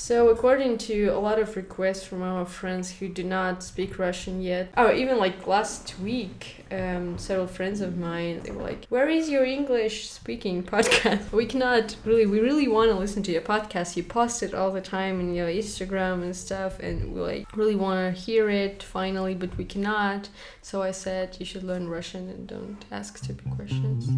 [0.00, 4.40] So, according to a lot of requests from our friends who do not speak Russian
[4.40, 9.08] yet, oh, even like last week, um, several friends of mine they were like, "Where
[9.08, 13.42] is your English speaking podcast?" We cannot really, we really want to listen to your
[13.42, 13.96] podcast.
[13.96, 17.76] You post it all the time in your Instagram and stuff, and we like really
[17.76, 20.28] want to hear it finally, but we cannot.
[20.62, 24.08] So I said you should learn Russian and don't ask stupid questions.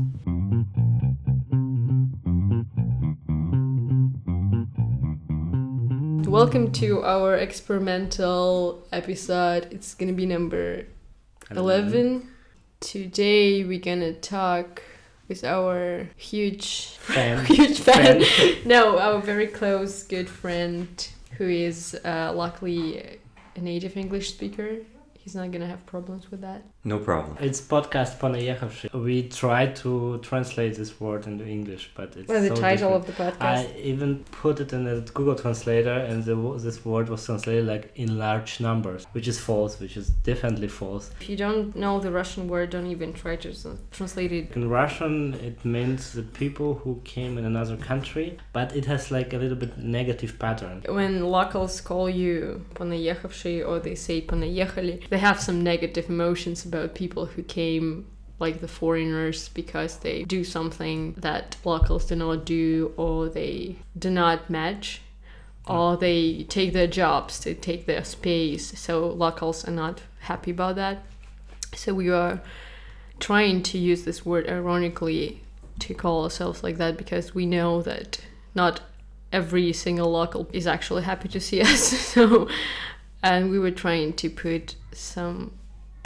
[6.30, 9.66] Welcome to our experimental episode.
[9.72, 10.86] It's gonna be number
[11.50, 12.28] 11.
[12.78, 14.80] Today we're gonna talk
[15.26, 17.44] with our huge Fan.
[17.46, 18.22] huge fan.
[18.64, 23.18] no, our very close good friend who is uh, luckily
[23.56, 24.76] a native English speaker.
[25.14, 26.62] He's not gonna have problems with that.
[26.82, 27.36] No problem.
[27.40, 28.94] It's podcast Ponayechavshi.
[28.94, 33.08] We try to translate this word into English, but it's well, the so title different.
[33.10, 33.74] of the podcast.
[33.76, 37.92] I even put it in a Google translator, and the, this word was translated like
[37.96, 41.10] in large numbers, which is false, which is definitely false.
[41.20, 43.52] If you don't know the Russian word, don't even try to
[43.90, 44.56] translate it.
[44.56, 49.34] In Russian, it means the people who came in another country, but it has like
[49.34, 50.82] a little bit negative pattern.
[50.88, 56.94] When locals call you Ponayechavshi or they say Ponayechali, they have some negative emotions about
[56.94, 58.06] people who came
[58.38, 64.10] like the foreigners because they do something that locals do not do or they do
[64.10, 65.02] not match.
[65.66, 68.78] Or they take their jobs to take their space.
[68.78, 71.02] So locals are not happy about that.
[71.74, 72.40] So we are
[73.20, 75.42] trying to use this word ironically
[75.80, 78.20] to call ourselves like that because we know that
[78.54, 78.80] not
[79.32, 81.92] every single local is actually happy to see us.
[82.14, 82.48] So
[83.22, 85.52] and we were trying to put some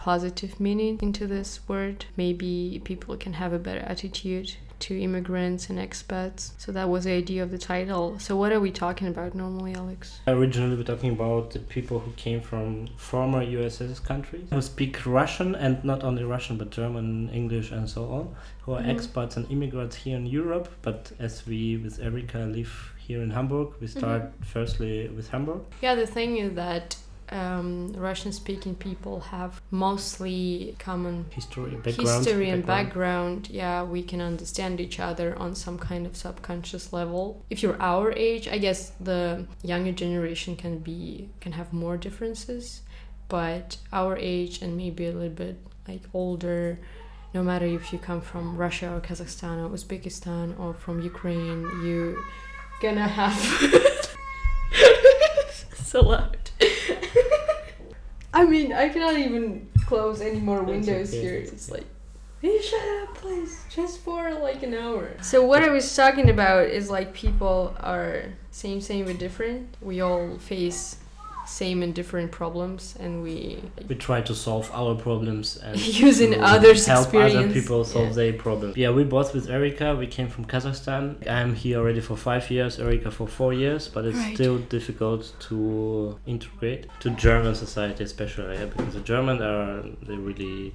[0.04, 5.78] positive meaning into this word maybe people can have a better attitude to immigrants and
[5.78, 9.34] expats so that was the idea of the title so what are we talking about
[9.34, 14.60] normally alex Originally, we're talking about the people who came from former USSR countries who
[14.60, 18.24] speak Russian and not only Russian but German, English, and so on,
[18.62, 18.92] who are Mhm.
[18.94, 20.68] expats and immigrants here in Europe.
[20.88, 22.74] But as we with Erika live
[23.06, 24.22] here in Hamburg, we start
[24.54, 25.60] firstly with Hamburg.
[25.84, 26.86] Yeah, the thing is that
[27.30, 31.96] um, Russian speaking people have mostly common History, background.
[32.24, 33.48] history and background.
[33.50, 37.42] Yeah, we can understand each other on some kind of subconscious level.
[37.50, 42.82] If you're our age, I guess the younger generation can be can have more differences,
[43.28, 45.56] but our age and maybe a little bit
[45.88, 46.78] like older.
[47.32, 52.22] No matter if you come from Russia or Kazakhstan or Uzbekistan or from Ukraine, you
[52.80, 53.34] gonna have
[55.74, 56.43] so loud.
[58.34, 61.34] I mean, I cannot even close any more windows okay, here.
[61.34, 61.86] it's It's like,
[62.42, 65.16] hey, shut up, please, just for like an hour.
[65.22, 69.76] So what I was talking about is like people are same, same but different.
[69.80, 70.96] We all face
[71.46, 75.78] same and different problems, and we We try to solve our problems and
[76.08, 78.14] Using to others' help other people solve yeah.
[78.14, 78.76] their problems.
[78.76, 79.94] Yeah, we both with Erika.
[79.94, 81.28] We came from Kazakhstan.
[81.28, 82.78] I'm here already for five years.
[82.78, 84.34] Erika for four years, but it's Right.
[84.34, 90.74] still difficult to integrate to German society, especially yeah, because the Germans are they really.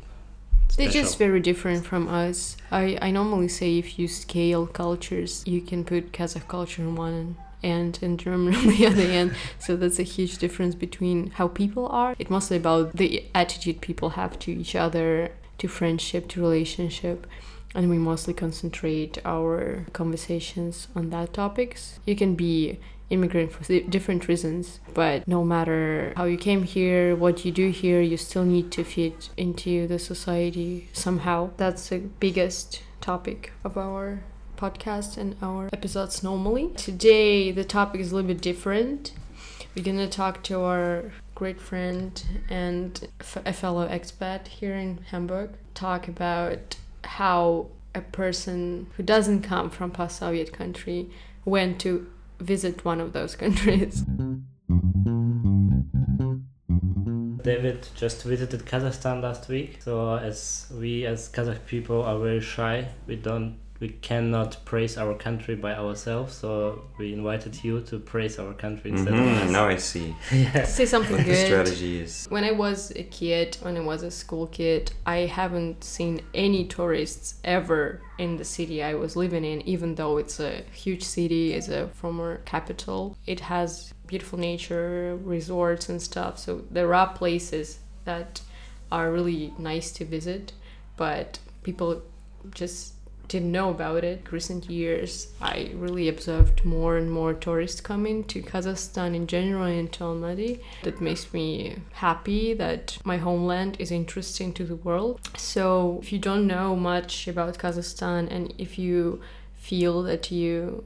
[0.77, 2.55] They're just very different from us.
[2.71, 7.35] I, I normally say if you scale cultures, you can put Kazakh culture in one
[7.63, 9.35] end in German on the other end.
[9.59, 12.15] So that's a huge difference between how people are.
[12.19, 17.27] It's mostly about the attitude people have to each other, to friendship, to relationship.
[17.75, 21.99] And we mostly concentrate our conversations on that topics.
[22.05, 27.43] You can be immigrant for different reasons but no matter how you came here what
[27.43, 32.83] you do here you still need to fit into the society somehow that's the biggest
[33.01, 34.21] topic of our
[34.59, 39.13] podcast and our episodes normally today the topic is a little bit different
[39.75, 43.07] we're gonna talk to our great friend and
[43.45, 49.91] a fellow expat here in hamburg talk about how a person who doesn't come from
[49.91, 51.09] post-soviet country
[51.45, 52.07] went to
[52.39, 54.03] visit one of those countries.
[57.43, 59.81] David just visited Kazakhstan last week.
[59.81, 65.13] So as we as Kazakh people are very shy, we don't we cannot praise our
[65.13, 66.33] country by ourselves.
[66.35, 69.51] So we invited you to praise our country instead of Mhm, us.
[69.51, 70.15] Now I see.
[70.33, 70.65] yeah.
[70.65, 71.45] Say something What the good.
[71.45, 72.27] strategy is.
[72.29, 76.65] When I was a kid, when I was a school kid, I haven't seen any
[76.65, 81.53] tourists ever in the city I was living in, even though it's a huge city,
[81.53, 83.15] it's a former capital.
[83.25, 86.37] It has beautiful nature, resorts, and stuff.
[86.37, 88.41] So there are places that
[88.91, 90.51] are really nice to visit,
[90.97, 92.01] but people
[92.53, 92.93] just
[93.29, 94.29] didn't know about it.
[94.31, 99.91] Recent years, I really observed more and more tourists coming to Kazakhstan in general and
[99.93, 100.59] to Almaty.
[100.83, 105.21] That makes me happy that my homeland is interesting to the world.
[105.37, 109.21] So if you don't know much about Kazakhstan and if you
[109.55, 110.83] feel that you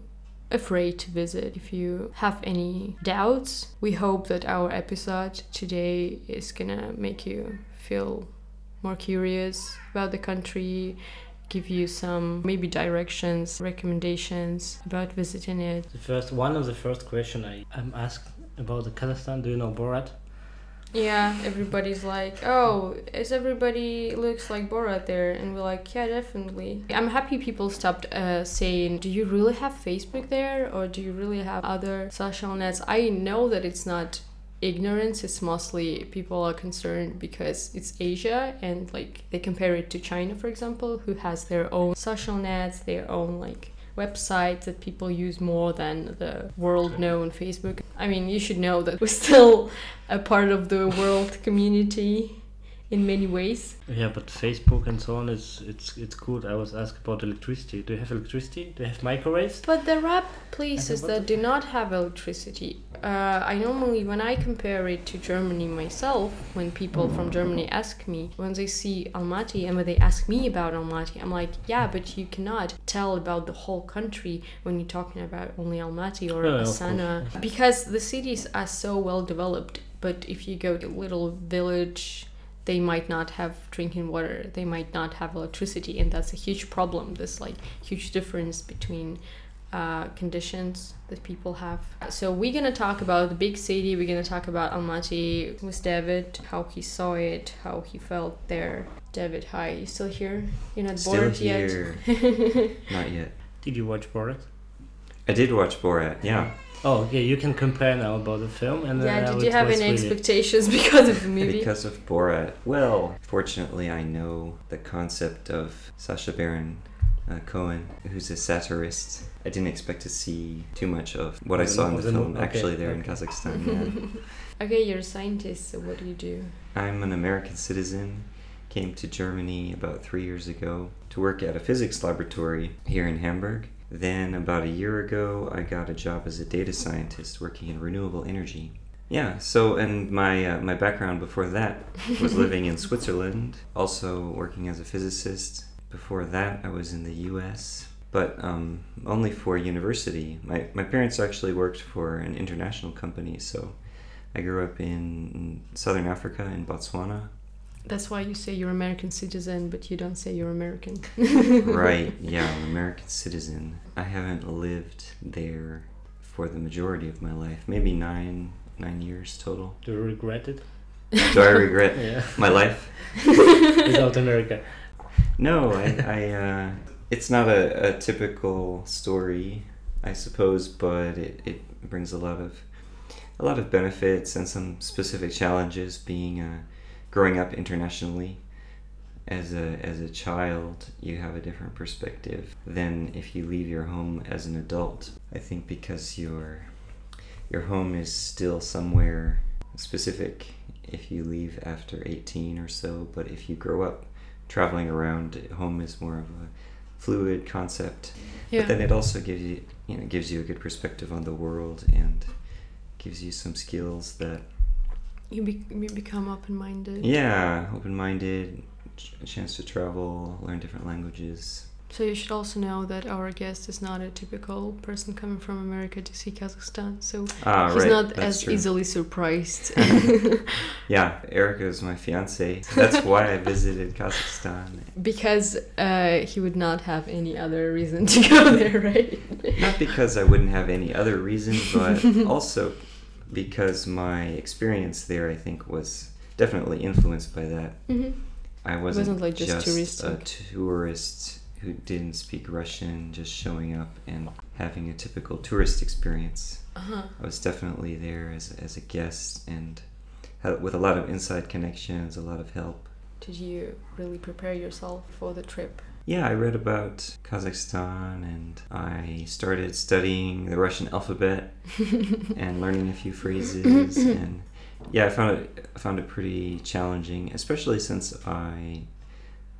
[0.51, 1.57] afraid to visit.
[1.57, 7.57] If you have any doubts, we hope that our episode today is gonna make you
[7.75, 8.27] feel
[8.83, 10.95] more curious about the country,
[11.53, 15.81] give you some maybe directions, recommendations about visiting it.
[15.91, 19.43] The first one of the first question I am asked about the Kazakhstan.
[19.43, 20.09] Do you know Borat?
[20.93, 25.31] Yeah, everybody's like, oh, is everybody looks like Borat there?
[25.31, 26.85] And we're like, yeah, definitely.
[26.91, 30.71] I'm happy people stopped uh, saying, do you really have Facebook there?
[30.71, 32.79] Or do you really have other social nets?
[32.87, 34.21] I know that it's not
[34.63, 39.99] ignorance it's mostly people are concerned because it's asia and like they compare it to
[39.99, 45.09] china for example who has their own social nets their own like websites that people
[45.11, 47.79] use more than the world known facebook.
[47.97, 49.69] I mean you should know that we're still
[50.09, 52.41] a part of the world community
[52.93, 53.75] in many ways.
[53.87, 56.45] Yeah, but Facebook and so on is it's it's good.
[56.45, 57.81] I was asked about electricity.
[57.81, 58.63] Do you have electricity?
[58.75, 59.61] Do you have microwaves?
[59.65, 62.71] But there are places that do not have electricity.
[63.03, 68.07] Uh, I normally, when I compare it to Germany myself, when people from Germany ask
[68.07, 71.85] me, when they see Almaty and when they ask me about Almaty, I'm like, yeah,
[71.87, 76.45] but you cannot tell about the whole country when you're talking about only Almaty or
[76.45, 79.81] Yeah, of Astana, because the cities are so well developed.
[79.99, 82.27] But if you go to a little village
[82.65, 86.69] they might not have drinking water they might not have electricity and that's a huge
[86.69, 89.19] problem this like huge difference between
[89.71, 91.79] uh, conditions that people have
[92.09, 96.39] so we're gonna talk about the big city we're gonna talk about almaty with david
[96.51, 100.45] how he saw it how he felt there david hi you still here
[100.75, 101.97] you're not Still bored here.
[102.05, 103.31] yet Not yet.
[103.61, 104.39] Did you watch Borat?
[105.27, 106.21] I did watch Borat.
[106.23, 106.51] Yeah.
[106.85, 107.21] Oh, okay.
[107.23, 109.91] You can compare now about the film and then yeah did you have was any
[109.91, 112.53] really- expectations because of the movie Because of Borat.
[112.65, 116.77] Well, fortunately, I know the concept of Sacha Baron
[117.29, 119.23] uh, Cohen, who's a satirist.
[119.45, 122.35] I didn't expect to see too much of what I saw in the the film
[122.35, 123.03] okay, actually there in.
[123.03, 123.57] Kazakhstan.
[124.59, 124.65] Yeah.
[124.65, 126.43] okay you're a scientist so what do you do
[126.75, 128.25] I'm an American citizen.
[128.69, 133.19] Came to Germany about three years ago to work at a physics laboratory here in
[133.19, 133.67] Hamburg.
[133.93, 137.79] Then, about a year ago, I got a job as a data scientist working in
[137.79, 138.71] renewable energy.
[139.07, 141.83] Yeah, so, and my, uh, my background before that
[142.19, 145.65] was living in Switzerland, also working as a physicist.
[145.91, 150.39] Before that, I was in the US, but um, only for university.
[150.41, 153.75] My, my parents actually worked for an international company, so
[154.33, 157.29] I grew up in southern Africa, in Botswana.
[157.85, 160.95] That's why you say you're American citizen, but you don't say you're American.
[161.17, 163.79] right, yeah, I'm American citizen.
[163.97, 165.83] I haven't lived there
[166.21, 169.75] for the majority of my life, maybe nine nine years total.
[169.85, 170.61] Do you regret it?
[171.11, 172.23] Do I regret Yeah.
[172.37, 172.89] my life?
[173.25, 174.61] Without America.
[175.37, 176.71] No, I, I uh,
[177.11, 179.63] it's not a, a typical story,
[180.03, 182.61] I suppose, but it, it brings a lot of
[183.39, 186.59] a lot of benefits and some specific challenges being uh,
[187.13, 188.37] growing up internationally.
[189.27, 193.83] As a as a child, you have a different perspective than if you leave your
[193.83, 195.11] home as an adult.
[195.33, 196.65] I think because your
[197.51, 199.43] your home is still somewhere
[199.75, 200.47] specific
[200.83, 204.05] if you leave after 18 or so, but if you grow up
[204.49, 206.47] traveling around, home is more of a
[206.97, 208.11] fluid concept.
[208.51, 211.33] But then it also gives you, you know, gives you a good perspective on the
[211.33, 212.25] world and
[212.97, 214.41] gives you some skills that,
[215.33, 217.05] you, be- you become open minded.
[217.05, 218.61] yeah, open-minded,
[219.21, 221.67] a chance to travel, learn different languages.
[221.89, 225.59] So you should also know that our guest is not a typical person coming from
[225.59, 227.03] America to see Kazakhstan.
[227.03, 227.91] So Ah, he's right.
[227.91, 228.53] not that's as true.
[228.53, 229.73] easily surprised.
[230.87, 232.61] Yeah, Erica is my fiance.
[232.75, 234.69] That's why I visited Kazakhstan.
[235.01, 239.59] because uh, he would not have any other reason to go there, right?
[239.61, 242.73] Not because I wouldn't have any other reason, but also
[243.33, 247.73] because my experience there, I think, was definitely influenced by that.
[247.87, 248.11] hmm
[248.65, 254.29] I wasn't, wasn't, like, just a tourist who didn't speak Russian, just showing up and
[254.55, 256.61] having a typical tourist experience.
[256.75, 257.03] Uh-huh.
[257.21, 259.81] I was definitely there as, as a guest and
[260.39, 262.87] had, with a lot of inside connections, a lot of help.
[263.19, 265.81] Did you really prepare yourself for the trip?
[266.05, 271.53] Yeah, I read about Kazakhstan and I started studying the Russian alphabet
[272.35, 274.41] and learning a few phrases and
[274.91, 278.81] yeah, I found it I found it pretty challenging, especially since I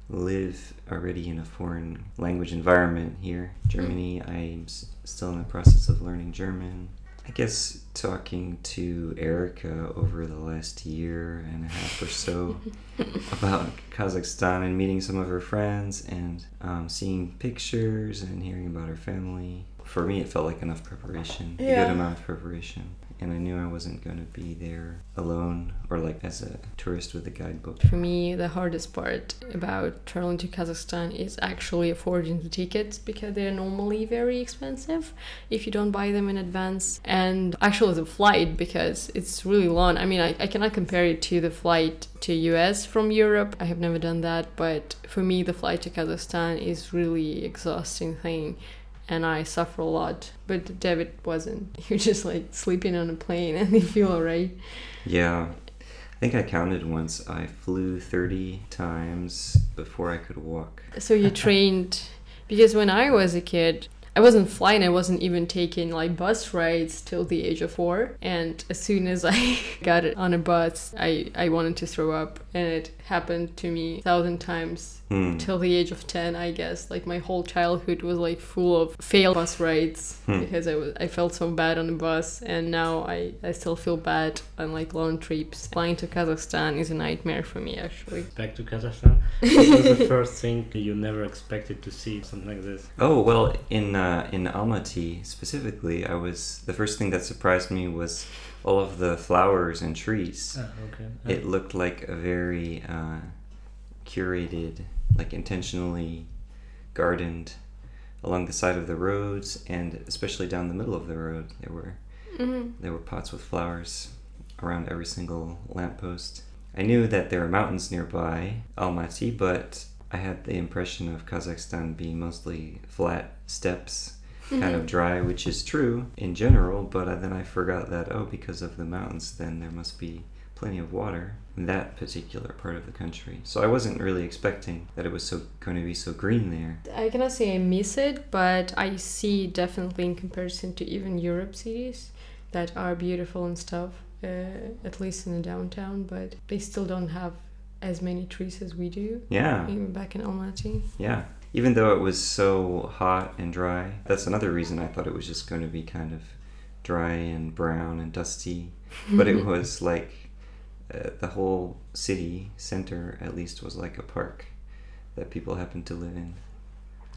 [0.10, 3.54] live already in a foreign language environment here.
[3.66, 3.68] Mm.
[3.70, 6.90] Germany, I'm s- still in the process of learning German.
[7.26, 12.60] I guess talking to Erica over the last year and a half or so
[13.32, 18.90] about Kazakhstan and meeting some of her friends and um, seeing pictures and hearing about
[18.90, 19.66] her family.
[19.84, 22.96] For me, it felt like enough preparation, a good amount of preparation.
[23.24, 27.14] And I knew I wasn't going to be there alone or like as a tourist
[27.14, 27.82] with a guidebook.
[27.82, 33.34] For me, the hardest part about traveling to Kazakhstan is actually affording the tickets because
[33.34, 35.14] they're normally very expensive
[35.50, 37.00] if you don't buy them in advance.
[37.06, 39.98] And actually, the flight because it's really long.
[39.98, 43.56] I mean, I, I cannot compare it to the flight to US from Europe.
[43.58, 48.18] I have never done that, but for me, the flight to Kazakhstan is really exhausting
[48.18, 48.58] thing.
[49.10, 51.78] And I suffer a lot, but David wasn't.
[51.90, 54.58] Was just like sleeping on a plane, and he feel alright.
[55.06, 55.48] Yeah.
[55.82, 57.28] I think I counted once.
[57.28, 60.82] I flew 30 times before I could walk.
[61.00, 62.02] So you trained
[62.48, 64.84] because when I was a kid, I wasn't flying.
[64.84, 68.16] I wasn't even taking like bus rides till the age of four.
[68.22, 72.12] And as soon as I got it on a bus, I I wanted to throw
[72.12, 75.38] up, and it happened to me a thousand times Hmm.
[75.38, 78.96] till the age of 10 i guess like my whole childhood was like full of
[79.12, 80.40] failed bus rides Hmm.
[80.40, 83.76] because i was i felt so bad on the bus and now i i still
[83.76, 88.22] feel bad on like long trips flying to kazakhstan is a nightmare for me actually
[88.38, 89.16] Back to Kazakhstan.
[89.42, 92.16] what was the first thing you never expected to see?
[92.30, 92.82] Something like this.
[92.98, 97.88] Oh well, in uh, in Almaty specifically, I was the first thing that surprised me
[97.88, 98.26] was
[98.64, 100.58] all of the flowers and trees.
[100.60, 101.08] Ah, okay.
[101.28, 103.20] It looked like a very uh,
[104.06, 104.82] curated,
[105.18, 106.26] like intentionally
[106.94, 107.54] gardened
[108.24, 111.48] along the side of the roads, and especially down the middle of the road.
[111.60, 111.96] There were
[112.38, 112.72] mm-hmm.
[112.80, 114.10] there were pots with flowers
[114.62, 116.44] around every single lamppost.
[116.76, 121.98] I knew that there were mountains nearby Almaty, but I had the impression of Kazakhstan
[121.98, 124.18] being mostly flat steppes,
[124.48, 128.62] kind of dry, which is true in general, but then I forgot that, oh, because
[128.62, 132.86] of the mountains, then there must be plenty of water in that particular part of
[132.86, 133.42] the country.
[133.44, 136.80] So I wasn't really expecting that it was so going to be so green there.
[136.96, 141.56] I cannot say I miss it, but I see definitely in comparison to even Europe
[141.56, 142.12] cities
[142.52, 143.92] that are beautiful and stuff,
[144.24, 144.28] uh,
[144.84, 147.34] at least in the downtown, but they still don't have
[147.84, 149.68] as many trees as we do, Yeah.
[149.70, 150.82] even back in Almaty.
[150.98, 151.26] Yeah.
[151.54, 155.28] Even though it was so hot and dry, that's another reason I thought it was
[155.28, 156.22] just going to be kind of
[156.82, 158.72] dry and brown and dusty.
[159.12, 160.30] But it was like
[160.94, 164.46] uh, the whole city center, at least, was like a park
[165.16, 166.34] that people happened to live in.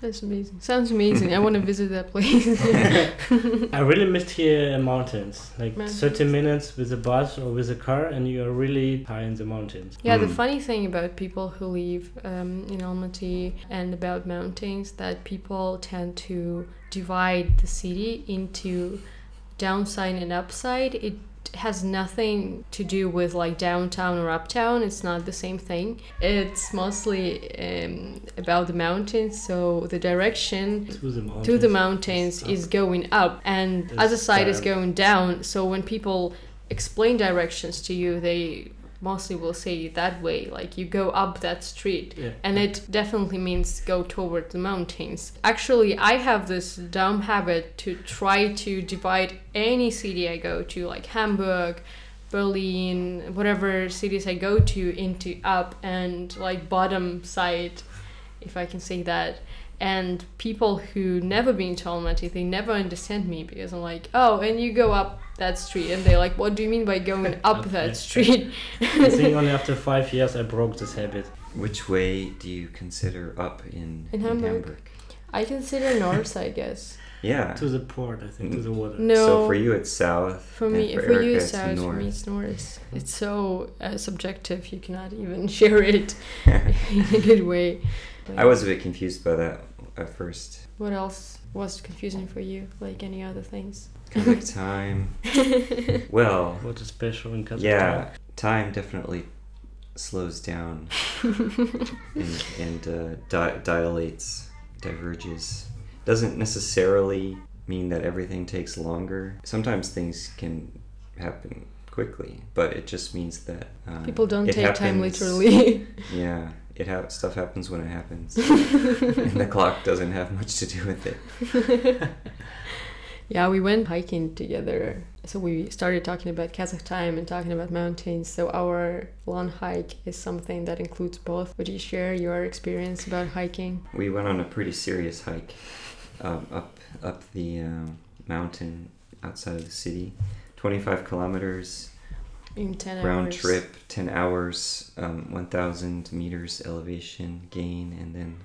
[0.00, 0.60] That's amazing.
[0.60, 1.32] Sounds amazing.
[1.34, 2.46] I want to visit that place.
[3.72, 5.50] I really missed here mountains.
[5.58, 6.00] Like Mountains.
[6.00, 9.34] 30 minutes with a bus or with a car, and you are really high in
[9.36, 9.96] the mountains.
[10.02, 10.32] Yeah, the Hmm.
[10.34, 16.16] funny thing about people who live um, in Almaty and about mountains that people tend
[16.28, 19.00] to divide the city into
[19.58, 20.94] downside and upside.
[20.96, 21.14] It
[21.54, 24.82] has nothing to do with like downtown or uptown.
[24.82, 26.00] It's not the same thing.
[26.20, 27.24] It's mostly
[27.58, 29.42] um, about the mountains.
[29.46, 31.46] So the direction To the mountains.
[31.46, 36.34] to the mountains is going up and other side is going down so when people
[36.68, 41.62] explain directions to you they mostly will say that way like you go up that
[41.62, 42.14] street.
[42.16, 42.30] Yeah.
[42.42, 45.32] and it definitely means go toward the mountains.
[45.44, 50.86] Actually i have this dumb habit to try to divide any city i go to
[50.86, 51.80] like hamburg
[52.30, 57.82] berlin whatever cities i go to into up and like bottom side
[58.40, 59.40] if i can say that.
[59.78, 64.40] And people who never been to Almaty, they never understand me because I'm like, oh,
[64.40, 67.38] and you go up that street, and they're like, what do you mean by going
[67.44, 68.52] up that street?
[68.80, 71.26] I think only after five years I broke this habit.
[71.54, 74.76] Which way do you consider up in, In Hamburg.
[75.32, 76.98] I consider north, I guess.
[77.22, 77.54] Yeah.
[77.54, 78.98] To the port, I think, to the water.
[78.98, 80.42] No, So for you, it's south.
[80.42, 81.76] for me, for, for, you, Erica, it's it's south.
[81.78, 81.96] For north.
[81.96, 82.80] me, it's north.
[82.92, 84.70] It's so uh, subjective.
[84.70, 86.14] You cannot even share it
[86.46, 87.80] in a good way.
[88.36, 89.64] I was a bit confused by that
[89.96, 90.66] at first.
[90.78, 92.68] What else was confusing for you?
[92.80, 93.88] Like any other things?
[94.10, 95.14] Kazakh time.
[96.10, 97.62] well, What is special in Kazakhstan?
[97.62, 99.24] yeah, time definitely
[99.94, 100.88] slows down
[101.22, 104.48] and, and uh, di- dilates,
[104.80, 105.66] diverges.
[106.04, 107.36] Doesn't necessarily
[107.66, 109.38] mean that everything takes longer.
[109.44, 110.70] Sometimes things can
[111.18, 115.86] happen quickly, but it just means that uh, People don't it take time literally.
[116.12, 120.66] Yeah, it ha- stuff happens when it happens, and the clock doesn't have much to
[120.66, 121.16] do with it.
[123.28, 127.72] Yeah, we went hiking together So we started talking about Kazakh time and talking about
[127.72, 128.28] mountains.
[128.28, 131.56] So our long hike is something that includes both.
[131.58, 133.84] Would you share your experience about hiking?
[133.92, 135.54] We went on a pretty serious hike
[136.20, 138.90] um, up up the um, mountain
[139.24, 140.12] outside of the city,
[140.56, 141.90] 25 kilometers
[142.54, 143.36] In 10 round hours.
[143.36, 148.36] trip, 10 hours, um, 1,000 meters elevation gain, and then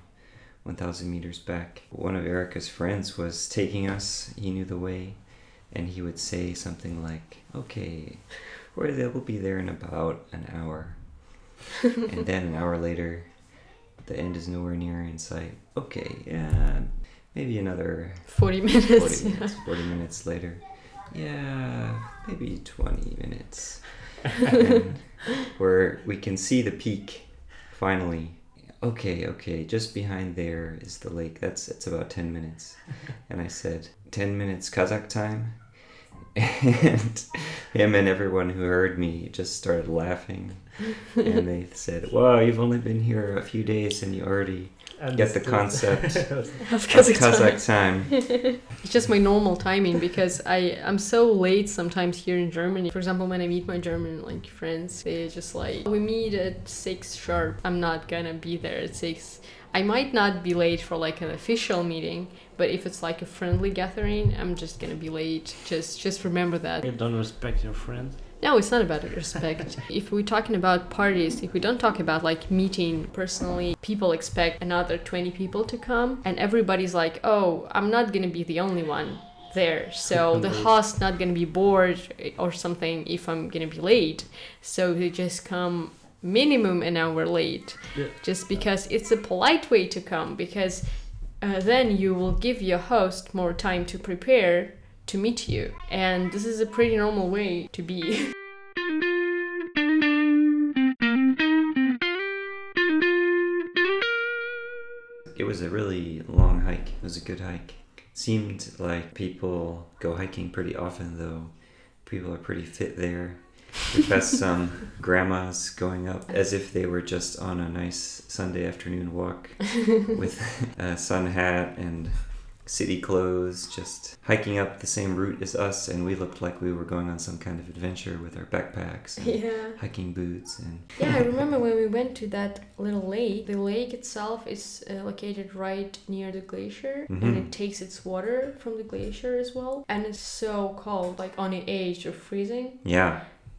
[0.64, 1.84] 1,000 meters back.
[1.90, 4.34] One of Erica's friends was taking us.
[4.38, 5.16] He knew the way,
[5.74, 8.18] and he would say something like, "Okay,
[8.76, 10.96] where they will be there in about an hour,"
[11.84, 13.24] and then an hour later,
[14.06, 15.58] the end is nowhere near in sight.
[15.76, 16.82] Okay, yeah,
[17.34, 19.22] maybe another 40 minutes.
[19.22, 20.62] 40 minutes, 40 minutes later.
[21.14, 23.82] Yeah, maybe 20 minutes.
[24.24, 25.00] and
[25.58, 27.28] where we can see the peak
[27.74, 28.36] finally.
[28.84, 31.40] Okay, okay, just behind there is the lake.
[31.40, 32.76] That's it's about 10 minutes.
[33.30, 35.54] And I said, 10 minutes Kazakh time?
[36.36, 37.24] And
[37.74, 40.56] him and everyone who heard me just started laughing.
[41.16, 44.72] And they said, Wow, you've only been here a few days and you already
[45.10, 46.32] get the concept Of
[46.72, 47.34] of Kazakh time.
[47.34, 48.62] Kazakh time.
[48.84, 52.90] It's just my normal timing because I I'm so late sometimes here in Germany.
[52.90, 56.68] For example, when I meet my German like friends, they just like we meet at
[56.68, 57.62] six sharp.
[57.66, 59.42] I'm not gonna be there at six.
[59.74, 62.28] I might not be late for like an official meeting,
[62.58, 65.56] but if it's like a friendly gathering, I'm just gonna be late.
[65.66, 66.84] Just just remember that.
[66.84, 68.16] You don't respect your friends.
[68.42, 69.78] No, it's not about respect.
[69.90, 74.64] if we're talking about parties, if we don't talk about like meeting personally, people expect
[74.64, 78.84] another 20 people to come, and everybody's like, oh, I'm not gonna be the only
[78.84, 79.20] one
[79.54, 79.92] there.
[79.92, 82.00] So the host not gonna be bored
[82.38, 84.26] or something if I'm gonna be late.
[84.62, 85.92] So they just come
[86.24, 88.08] minimum an hour late, Yeah.
[88.24, 90.36] just because it's a polite way to come.
[90.36, 90.86] Because
[91.42, 94.74] uh, then you will give your host more time to prepare
[95.12, 95.74] to meet you.
[95.90, 98.32] And this is a pretty normal way to be.
[105.38, 106.90] It was a really long hike.
[106.90, 107.74] It was a good hike.
[108.14, 111.50] Seemed like people go hiking pretty often, though.
[112.06, 113.38] People are pretty fit there.
[113.96, 118.68] We passed some grandmas going up as if they were just on a nice Sunday
[118.68, 120.40] afternoon walk with
[120.78, 122.12] a sun hat and
[122.72, 126.72] city clothes, just hiking up the same route as us, and we looked like we
[126.72, 129.52] were going on some kind of adventure with our backpacks and yeah.
[129.80, 133.46] hiking boots and Yeah, I remember when we went to that little lake.
[133.48, 137.38] The lake itself is uh, located right near the glacier, and Mhm.
[137.42, 139.84] it takes its water from the glacier as well.
[139.90, 142.80] And it's so cold, like on the edge of freezing.
[142.86, 143.14] yeah,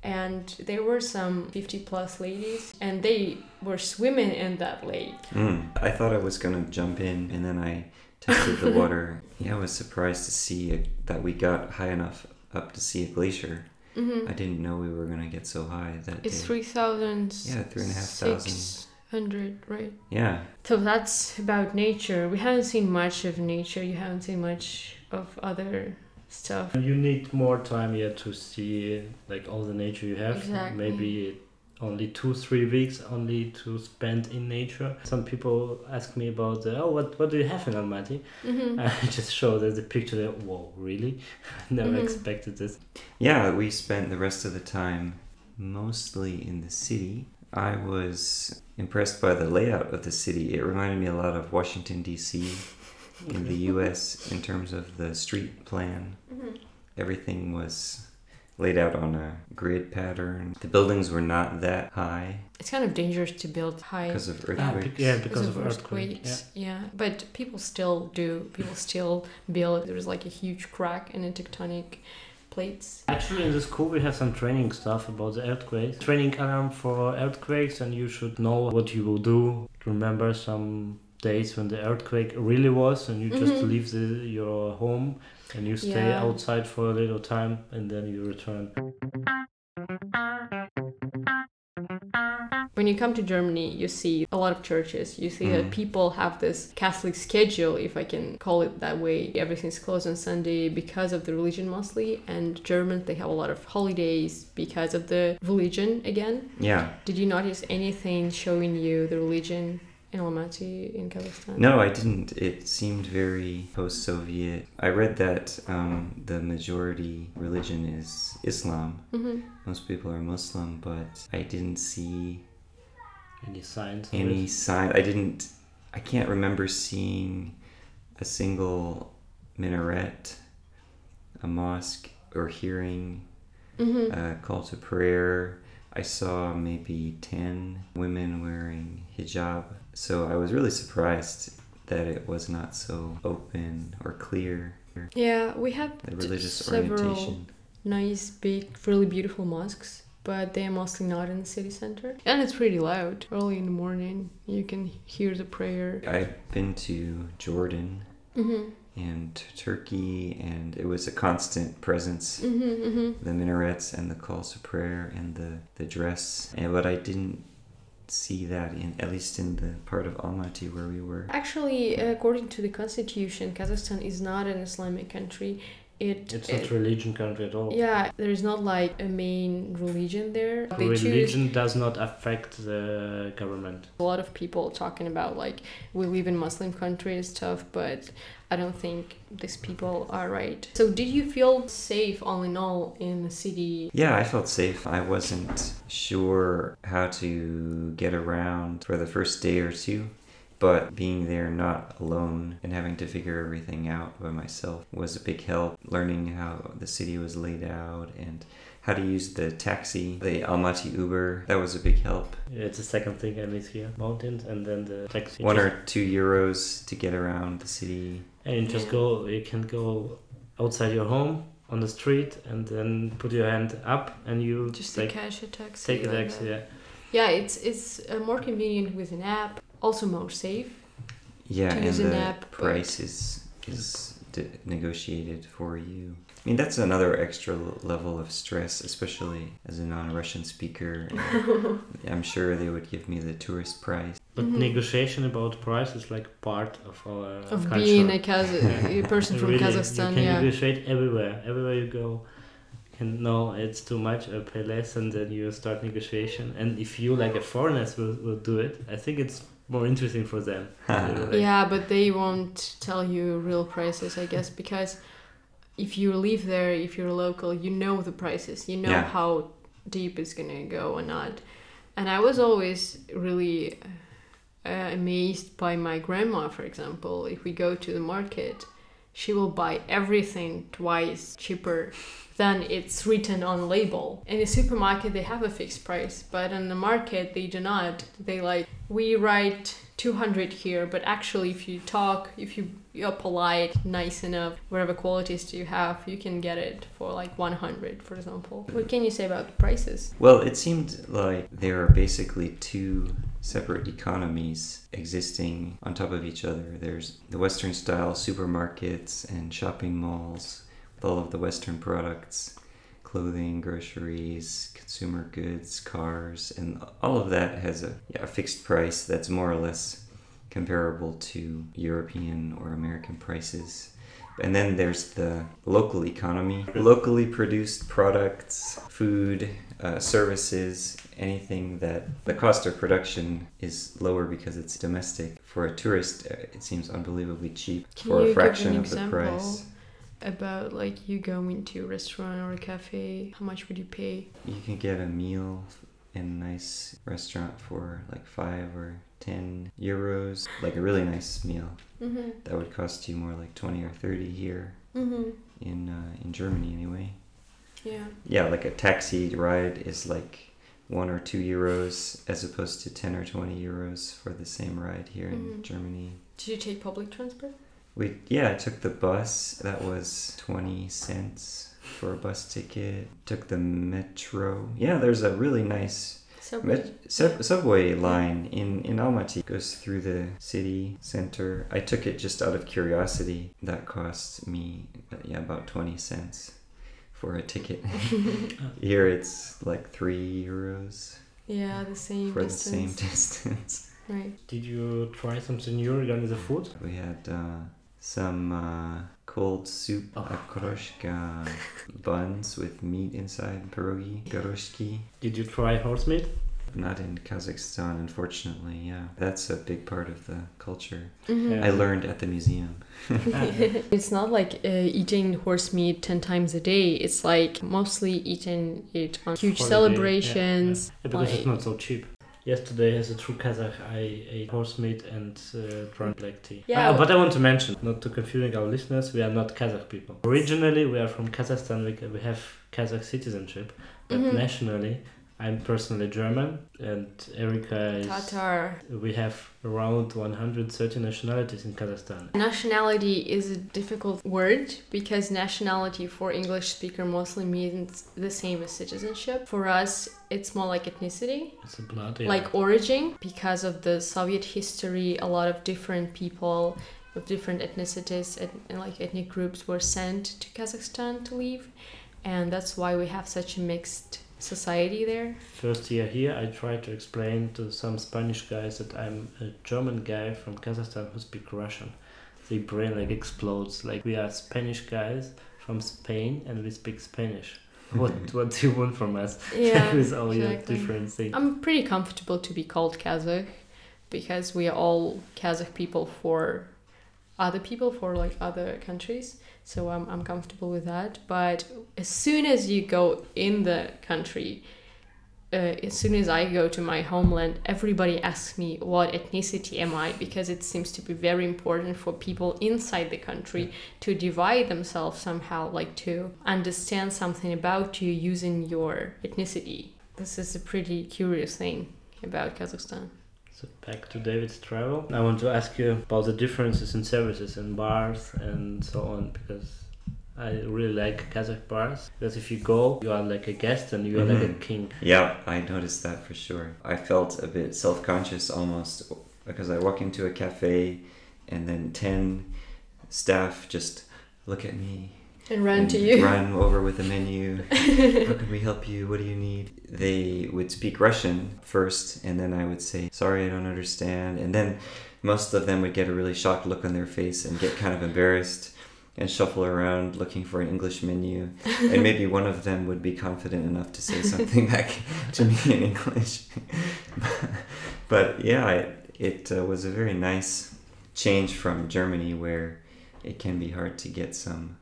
[0.05, 5.21] And there were some 50 plus ladies, and they were swimming in that lake.
[5.33, 5.59] Mm.
[5.89, 7.73] I thought I was gonna jump in, and then I
[8.23, 9.23] tested the water.
[9.39, 13.03] Yeah, I was surprised to see a, that we got high enough up to see
[13.05, 13.65] a glacier.
[13.95, 16.47] hmm I didn't know we were gonna get so high that It's day.
[16.47, 17.35] 3,000.
[17.45, 18.51] Yeah, three and a half thousand.
[18.53, 19.93] 600, right?
[20.11, 22.29] Yeah, So that's about nature.
[22.29, 23.83] We haven't seen much of nature.
[23.83, 25.97] You haven't seen much of other
[26.29, 26.75] stuff.
[26.75, 30.37] You need more time yet to see like all the nature you have.
[30.37, 30.79] Exactly.
[30.79, 31.39] Maybe
[31.83, 34.97] only two three weeks only to spend in nature.
[35.05, 38.21] Some people ask me about the, oh what what do you have in Almaty?
[38.43, 40.17] hmm I just show them the picture.
[40.17, 40.31] There.
[40.31, 41.19] Whoa, really?
[41.71, 42.03] Never Mhm.
[42.03, 42.79] expected this.
[43.19, 43.51] yeah.
[43.61, 45.19] We spent the rest of the time
[45.59, 47.27] mostly in the city.
[47.53, 50.55] I was impressed by the layout of the city.
[50.55, 52.49] It reminded me a lot of Washington D.C.
[53.29, 54.33] in the U.S.
[54.33, 56.17] in terms of the street plan.
[56.31, 56.57] hmm
[56.97, 58.07] Everything was
[58.59, 60.55] laid out on a grid pattern.
[60.61, 64.41] The buildings were not that high It's kind of dangerous to build high because of
[64.47, 64.99] be- earthquakes.
[65.01, 66.11] yeah, because of earthquake.
[66.11, 66.17] Yeah.
[66.17, 66.45] earthquakes.
[66.55, 66.81] Yeah.
[66.97, 68.49] but people still do.
[68.53, 69.87] People still build.
[69.89, 71.99] There's like a huge crack in the tectonic
[72.51, 73.03] plates.
[73.09, 75.99] Actually, in the school we have some training stuff about the earthquakes.
[75.99, 79.69] Training alarm for earthquakes, and you should know what you will do.
[79.87, 83.69] Remember some days when the earthquake really was, and you just Mhm.
[83.69, 84.07] leave the,
[84.39, 85.17] your home
[85.55, 86.23] and you stay Yeah.
[86.23, 88.71] outside for a little time, and then you return.
[92.75, 95.19] When you come to Germany, you see a lot of churches.
[95.19, 95.71] You see that Mhm.
[95.71, 99.31] people have this Catholic schedule, if I can call it that way.
[99.35, 102.23] Everything's closed on Sunday because of the religion mostly.
[102.27, 106.51] And Germans, they have a lot of holidays because of the religion again.
[106.59, 106.89] Yeah.
[107.05, 109.81] Did you notice anything showing you the religion
[110.13, 111.57] in Almaty in Kazakhstan?
[111.59, 112.33] No, I didn't.
[112.33, 114.67] It seemed very post Soviet.
[114.79, 119.01] I read that um, the majority religion is Islam.
[119.11, 122.45] hmm Most people are Muslim, but I didn't see
[123.47, 124.09] Any signs?
[124.13, 124.51] any it?
[124.51, 124.93] sign.
[124.93, 125.49] I didn't.
[125.95, 127.55] I can't remember seeing
[128.21, 129.15] a single
[129.59, 130.37] minaret,
[131.43, 133.23] a mosque or hearing
[133.79, 134.13] Mm-hmm.
[134.13, 135.59] a call to prayer.
[135.95, 139.65] I saw maybe 10 women wearing hijab.
[139.95, 141.53] So I was really surprised
[141.87, 144.75] that it was not so open or clear,
[145.15, 147.47] yeah, we have the religious several orientation.
[147.85, 152.17] nice, big, really beautiful mosques, but they're mostly not in the city center.
[152.27, 153.25] And it's pretty loud.
[153.33, 156.03] Early in the morning, you can hear the prayer.
[156.07, 158.05] I've been to Jordan
[158.37, 158.71] Mm-hmm.
[159.01, 162.41] and Turkey, and it was a constant presence.
[162.41, 163.25] Mm-hmm, mm-hmm.
[163.25, 166.53] The minarets and the calls to prayer and the, the dress.
[166.57, 167.45] And but I didn't
[168.09, 171.27] see that in at least in the part of Almaty where we were.
[171.31, 175.61] Actually, according to the constitution, Kazakhstan is not an Islamic country.
[176.11, 177.71] It, It's it not religion country at all.
[177.73, 179.53] yeah, there is not like a main
[179.87, 180.67] religion there.
[180.79, 183.81] They choose religion does not affect the government.
[184.01, 185.59] a lot of people talking about like
[185.99, 188.11] we live in Muslim country and stuff, but
[188.53, 189.05] I don't think
[189.43, 190.63] these people are right.
[190.75, 193.91] So did you feel safe all in all in the city?
[194.03, 194.81] Yeah, I felt safe.
[194.87, 200.01] I wasn't sure how to get around for the first day or two,
[200.63, 205.21] but being there not alone and having to figure everything out by myself was a
[205.31, 205.77] big help.
[205.97, 208.39] Learning how the city was laid out and
[208.87, 212.29] how to use the taxi, the Almaty Uber, that was a big help.
[212.53, 213.91] It's the second thing I miss here.
[213.97, 215.43] Mountains and then the taxi.
[215.43, 218.23] One Just- or two euros to get around the city.
[218.45, 219.27] and you just go.
[219.27, 219.87] You can go
[220.63, 221.35] outside your home
[221.73, 225.43] on the street and then put your hand up and you Just like to cash
[225.43, 225.85] a taxi.
[225.91, 226.45] take a taxi.
[226.53, 226.61] Yeah.
[227.19, 229.61] Yeah, it's it's uh, more convenient with an app.
[229.83, 230.71] Also more safe.
[231.49, 236.17] Yeah, and the app, price is is d- negotiated for you.
[236.45, 241.09] I mean, that's another extra level of stress, especially as a non-Russian speaker.
[242.13, 244.17] I'm sure they would give me the tourist price.
[244.35, 244.59] But Mhm.
[244.69, 247.85] negotiation about price is like part of our Of culture.
[247.85, 248.55] being a, Kaz-
[249.05, 250.41] a person from Really, Kazakhstan, You can yeah.
[250.41, 251.35] negotiate everywhere.
[251.51, 252.09] Everywhere you go.
[252.91, 254.23] You can no, it's too much.
[254.29, 256.55] I pay less, and then you start negotiation.
[256.59, 259.39] And if you like a foreigner, will, will do it, I think it's
[259.73, 260.69] more interesting for them.
[260.89, 265.01] You know, like- Yeah, but they won't tell you real prices, I guess, because
[265.77, 268.69] if you live there, if you're local, you know the prices.
[268.69, 269.05] You know Yeah.
[269.17, 269.29] how
[269.89, 271.41] deep it's gonna go or not.
[271.97, 273.79] And I was always really
[274.65, 277.27] uh, amazed by my grandma, for example.
[277.27, 278.65] If we go to the market,
[279.13, 281.93] she will buy everything twice cheaper
[282.37, 284.23] than it's written on label.
[284.27, 288.05] In the supermarket, they have a fixed price, but in the market, they do not.
[288.19, 293.73] They like we write 200 here, but actually, if you talk, if you you're polite,
[293.87, 298.17] nice enough, whatever qualities do you have, you can get it for like 100, for
[298.17, 298.69] example.
[298.71, 300.15] What can you say about the prices?
[300.19, 306.45] Well, it seemed like there are basically two separate economies existing on top of each
[306.45, 306.77] other.
[306.81, 310.63] There's the Western style supermarkets and shopping malls
[310.95, 312.59] with all of the Western products
[313.03, 319.05] clothing, groceries, consumer goods, cars, and all of that has a, yeah, a fixed price
[319.05, 320.07] that's more or less
[320.49, 323.91] comparable to European or American prices.
[324.41, 329.51] And then there's the local economy, locally produced products, food,
[329.81, 335.37] uh, services, anything that the cost of production is lower because it's domestic.
[335.45, 339.19] For a tourist, uh, it seems unbelievably cheap Can for a fraction of the example?
[339.19, 339.65] price.
[340.21, 344.29] About like you going to a restaurant or a cafe, how much would you pay?
[344.45, 345.65] You can get a meal
[346.15, 351.69] in a nice restaurant for like five or ten euros, like a really nice meal.
[352.01, 352.31] Mm-hmm.
[352.45, 355.31] That would cost you more like twenty or thirty here Mm-hmm.
[355.63, 357.13] in uh, in Germany anyway.
[357.83, 358.05] Yeah.
[358.27, 360.52] Yeah, like a taxi ride is like
[360.93, 365.09] one or two euros as opposed to 10 or 20 euros for the same ride
[365.09, 365.63] here in Mhm.
[365.63, 366.13] Germany.
[366.37, 367.55] Did you take public transport?
[367.95, 369.55] We yeah, I took the bus.
[369.63, 373.09] That was 20 cents for a bus ticket.
[373.27, 374.71] Took the metro.
[374.77, 376.77] Yeah, there's a really nice Subway.
[376.77, 379.45] met- sub- subway line in in Almaty.
[379.45, 381.67] Goes through the city center.
[381.71, 383.55] I took it just out of curiosity.
[383.63, 384.89] That cost me
[385.25, 386.53] yeah, about 20 cents
[387.23, 387.81] for a ticket.
[388.91, 392.65] Here it's like 3 euros yeah, the same for distance.
[392.65, 393.91] the same distance.
[394.09, 394.33] Right.
[394.53, 394.87] Did you
[395.21, 396.69] try something new regarding the food?
[396.87, 397.61] We had uh,
[398.01, 400.27] some uh, cold soup, Oh.
[400.37, 401.49] okroshka
[402.03, 404.91] buns with meat inside, pierogi, garoshki.
[405.21, 406.27] Did you try horse meat?
[406.75, 408.77] Not in Kazakhstan, unfortunately.
[408.77, 411.11] Yeah, that's a big part of the culture.
[411.29, 411.51] Mhm.
[411.51, 411.67] Yeah.
[411.67, 412.77] I learned at the museum.
[413.91, 414.69] it's not like uh,
[415.01, 416.93] eating horse meat 10 times a day.
[416.95, 420.89] It's like mostly eating it on huge Holiday, celebrations.
[420.89, 420.95] yeah.
[421.05, 422.07] Yeah, because like- it's not so cheap.
[422.45, 426.65] Yesterday, as a true Kazakh, I ate horse meat and uh, drank black tea.
[426.67, 426.91] Yeah.
[426.91, 429.89] Uh, but I want to mention, not to confusing our listeners, we are not Kazakh
[429.89, 430.17] people.
[430.25, 431.85] Originally, we are from Kazakhstan.
[431.85, 432.41] We, we have
[432.73, 433.73] Kazakh citizenship,
[434.09, 434.35] but Mhm.
[434.35, 435.03] nationally,
[435.43, 438.07] I'm personally German, and Erika is.
[438.07, 438.81] Tatar.
[438.89, 442.33] We have around 130 nationalities in Kazakhstan.
[442.35, 448.71] Nationality is a difficult word because nationality for English speaker mostly means the same as
[448.71, 449.49] citizenship.
[449.49, 451.55] For us, it's more like ethnicity.
[451.65, 452.21] It's a blood.
[452.21, 452.29] Yeah.
[452.29, 456.77] like origin because of the soviet history a lot of different people
[457.15, 461.69] of different ethnicities and, and like ethnic groups were sent to kazakhstan to live
[462.25, 466.83] and that's why we have such a mixed society there First year here, I tried
[466.85, 471.53] to explain to some Spanish guys that I'm a German guy from Kazakhstan who speak
[471.53, 471.93] Russian.
[472.49, 473.85] Their brain like explodes.
[473.85, 477.61] Like we are Spanish guys from Spain and we speak Spanish.
[477.93, 479.39] What what do you want from us?
[479.57, 480.77] yeah with all your exactly.
[480.77, 481.35] different things.
[481.35, 483.49] i'm pretty comfortable to be called kazakh
[484.09, 486.67] because we are all kazakh people for
[487.39, 491.65] other people for like other countries so I'm, I'm comfortable with that but
[491.97, 494.63] as soon as you go in the country
[495.53, 499.95] uh, as soon as I go to my homeland, everybody asks me what ethnicity am
[499.95, 504.69] I because it seems to be very important for people inside the country to divide
[504.69, 509.91] themselves somehow, like to understand something about you using your ethnicity.
[510.17, 513.11] This is a pretty curious thing about Kazakhstan.
[513.55, 515.07] So back to David's travel.
[515.13, 519.31] I want to ask you about the differences in services and bars and so on
[519.31, 519.85] because
[520.37, 522.11] I really like Kazakh bars.
[522.19, 524.61] Because if you go, you are like a guest and you are like a Mhm.
[524.61, 524.93] king.
[525.01, 526.75] Yeah, I noticed that for sure.
[526.85, 529.13] I felt a bit self conscious almost
[529.45, 531.01] because I walk into a cafe
[531.49, 532.47] and then 10
[533.11, 534.05] staff just
[534.47, 535.11] look at me
[535.51, 536.25] And run to you.
[536.25, 537.63] run over with a menu.
[537.71, 539.09] How can we help you?
[539.09, 539.73] What do you need?
[539.89, 544.39] They would speak Russian first, and then I would say, Sorry, I don't understand.
[544.39, 544.79] And then
[545.23, 547.95] most of them would get a really shocked look on their face and get kind
[547.95, 548.73] of embarrassed
[549.17, 551.51] and shuffle around looking for an English menu.
[551.81, 555.01] And maybe one of them would be confident enough to say something back
[555.33, 556.47] to me in English.
[558.09, 560.75] but yeah, it, it uh, was a very nice
[561.15, 562.81] change from Germany where
[563.23, 564.79] it can be hard to get some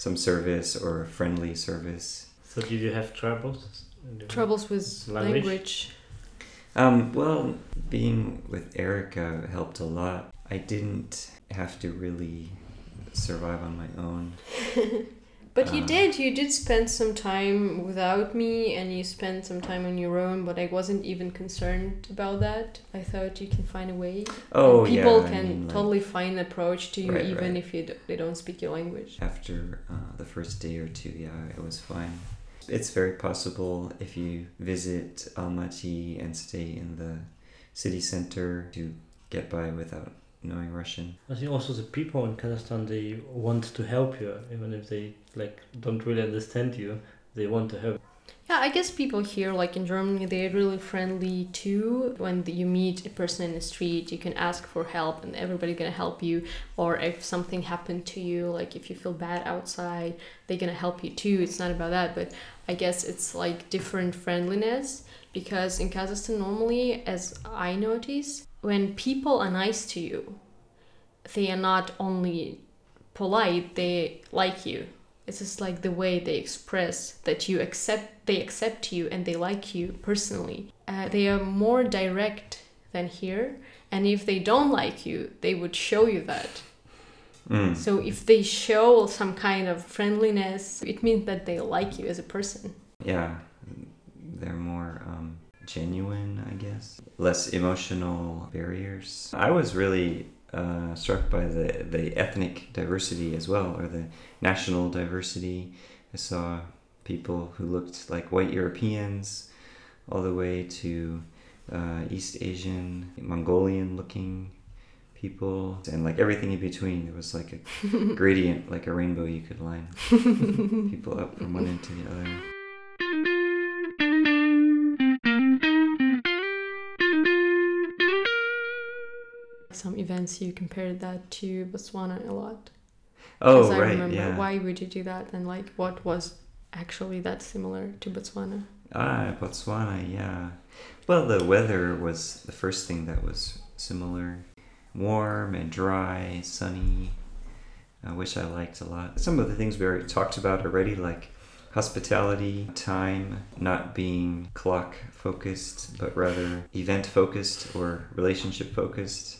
[0.00, 2.30] some service or friendly service.
[2.44, 3.84] So did you have troubles?
[4.28, 5.44] Troubles with Language?
[5.44, 5.90] language.
[6.74, 7.54] Um, well,
[7.90, 10.32] being with Erica helped a lot.
[10.50, 12.48] I didn't have to really
[13.12, 14.32] survive on my own.
[15.60, 19.60] But you Uh, did, you did spend some time without me and you spent some
[19.60, 22.80] time on your own, but I wasn't even concerned about that.
[22.94, 24.24] I thought you can find a way.
[24.52, 25.26] Oh, and people yeah.
[25.26, 27.62] I can mean, like, totally find an approach to you Right, even right.
[27.62, 29.18] if you d- they don't speak your language.
[29.20, 32.18] after uh, the first day or two, yeah, it was fine.
[32.68, 37.18] It's very possible if you visit Almaty and stay in the
[37.74, 38.94] city center to
[39.34, 41.16] get by without knowing Russian.
[41.28, 45.14] I think also the people in Kazakhstan they want to help you, even if they
[45.34, 47.00] like don't really understand you.
[47.34, 48.00] They want to help.
[48.48, 52.16] Yeah, I guess people here, like in Germany, they're really friendly too.
[52.18, 55.72] When you meet a person in the street, you can ask for help and everybody
[55.72, 56.44] gonna help you.
[56.76, 61.04] Or if something happened to you, like if you feel bad outside, they're gonna help
[61.04, 61.38] you too.
[61.40, 62.32] It's not about that, but
[62.66, 69.38] I guess it's like different friendliness because in Kazakhstan, normally, as I notice, when people
[69.38, 70.38] are nice to you,
[71.34, 72.60] they are not only
[73.14, 74.86] polite, they like you.
[75.26, 79.36] It's just like the way they express that you accept they accept you and they
[79.36, 80.72] like you personally.
[80.88, 83.56] Uh, they are more direct than here
[83.92, 86.62] and if they don't like you they would show you that.
[87.48, 87.76] Mm.
[87.76, 92.18] so if they show some kind of friendliness it means that they like you as
[92.18, 92.74] a person.
[93.04, 93.36] Yeah,
[94.38, 95.39] they're more um,
[95.72, 97.00] genuine, I guess.
[97.18, 99.32] Less emotional barriers.
[99.36, 104.04] I was really uh, struck by the, the ethnic diversity as well, or the
[104.40, 105.72] national diversity.
[106.12, 106.60] I saw
[107.04, 109.50] people who looked like white Europeans,
[110.10, 111.22] all the way to
[111.70, 114.50] uh, East Asian, Mongolian looking
[115.14, 117.04] people, and like everything in between.
[117.04, 119.88] There was like a gradient, like a rainbow you could line
[120.90, 122.59] people up from one end to the other.
[129.82, 132.70] Some events you compared that to botswana a lot
[133.42, 134.36] Oh, I right, remember yeah.
[134.36, 136.34] why would you do that and like what was
[136.82, 138.60] actually that similar to botswana
[138.92, 140.50] Ah, Botswana, yeah.
[141.06, 144.38] Well, the weather was the first thing that was similar.
[144.96, 147.10] Warm and dry, sunny,
[148.04, 149.20] uh, which I liked a lot.
[149.20, 151.30] Some of the things we already talked about already, like
[151.72, 159.38] hospitality, time, not being clock focused, but rather event focused or relationship focused.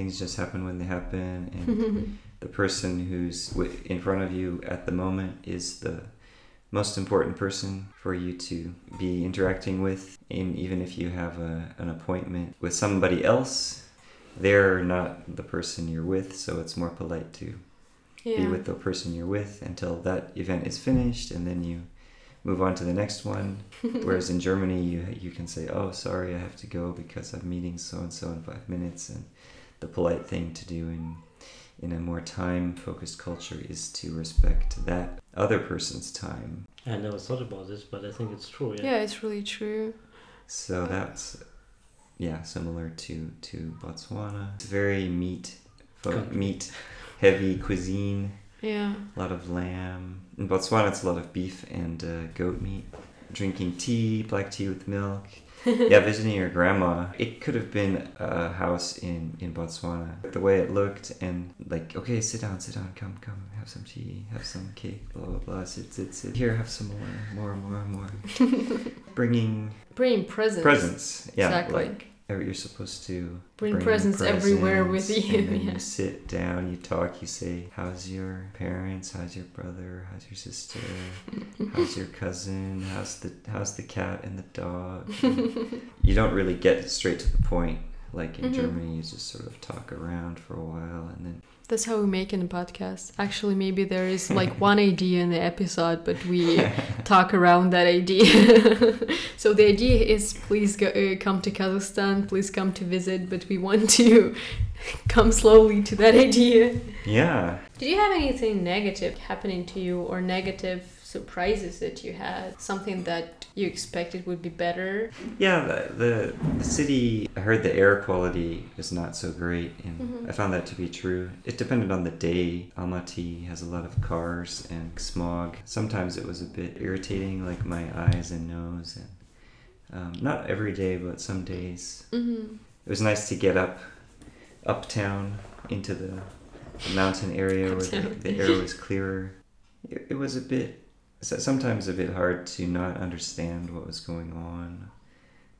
[0.00, 4.86] Things just happen when they happen, and the person who's in front of you at
[4.86, 6.00] the moment is the
[6.70, 10.16] most important person for you to be interacting with.
[10.30, 13.86] And even if you have a, an appointment with somebody else,
[14.38, 17.58] they're not the person you're with, so it's more polite to
[18.24, 21.82] be with the person you're with until that event is finished and then you
[22.44, 23.58] move on to the next one
[24.02, 27.48] whereas in germany you you can say oh sorry i have to go because i'm
[27.48, 29.24] meeting so and so in five minutes and
[29.80, 31.16] the polite thing to do in
[31.82, 37.18] in a more time focused culture is to respect that other person's time I never
[37.18, 38.74] thought about this, but I think it's true.
[38.76, 38.82] Yeah.
[38.84, 39.92] yeah, it's really true.
[40.46, 41.42] so that's
[42.18, 45.54] yeah similar to to botswana it's very meat
[46.02, 46.70] fo- meat
[47.20, 48.92] heavy cuisine Yeah.
[49.16, 50.20] a lot of lamb.
[50.38, 52.84] In Botswana, it's a lot of beef and uh, goat meat.
[53.32, 55.26] Drinking tea, black tea with milk.
[55.64, 57.06] Yeah, visiting your grandma.
[57.18, 60.32] It could have been a house in, in Botswana.
[60.32, 63.84] The way it looked, and like, okay, sit down, sit down, come, come, have some
[63.84, 65.64] tea, have some cake, blah, blah, blah.
[65.64, 66.36] Sit, sit, sit.
[66.36, 66.88] Here, have some
[67.34, 68.10] more, more, more, more.
[69.14, 70.62] Bringing bringing presents.
[70.62, 71.30] presents.
[71.36, 71.84] Yeah, Exactly.
[71.86, 72.06] like
[72.38, 75.72] you're supposed to Bring presents everywhere with you, And then yeah.
[75.72, 79.12] you sit down, you talk, you say, How's your parents?
[79.12, 80.06] How's your brother?
[80.12, 80.78] How's your sister?
[81.74, 82.82] How's your cousin?
[82.94, 85.12] How's the how's the cat and the dog?
[85.22, 87.78] And you don't really get straight to the point.
[88.12, 88.54] Like in Mhm.
[88.54, 92.06] Germany, you just sort of talk around for a while and then That's how we
[92.06, 93.12] make in the podcast.
[93.16, 96.60] Actually, maybe there is like one idea in the episode, but we
[97.04, 98.98] talk around that idea.
[99.36, 103.46] so the idea is please go, uh, come to Kazakhstan, please come to visit, but
[103.48, 104.34] we want to
[105.08, 106.80] come slowly to that idea.
[107.04, 107.60] Yeah.
[107.78, 112.60] Did you have anything negative happening to you or negative surprises that you had?
[112.60, 115.10] Something that you expected would be better?
[115.38, 119.98] Yeah, the, the, the city, I heard the air quality is not so great, and
[120.00, 120.28] Mhm.
[120.28, 121.30] I found that to be true.
[121.44, 122.70] It depended on the day.
[122.78, 125.56] Almaty has a lot of cars and smog.
[125.64, 129.08] Sometimes it was a bit irritating, like my eyes and nose, and
[129.92, 132.04] um, not every day, but some days.
[132.12, 132.54] Mm-hmm.
[132.86, 133.78] It was nice to get up,
[134.64, 136.20] uptown into the
[136.94, 139.32] mountain area where the, the air was clearer.
[139.88, 140.86] It, it was a bit,
[141.20, 144.90] so- sometimes a bit hard to not understand what was going on,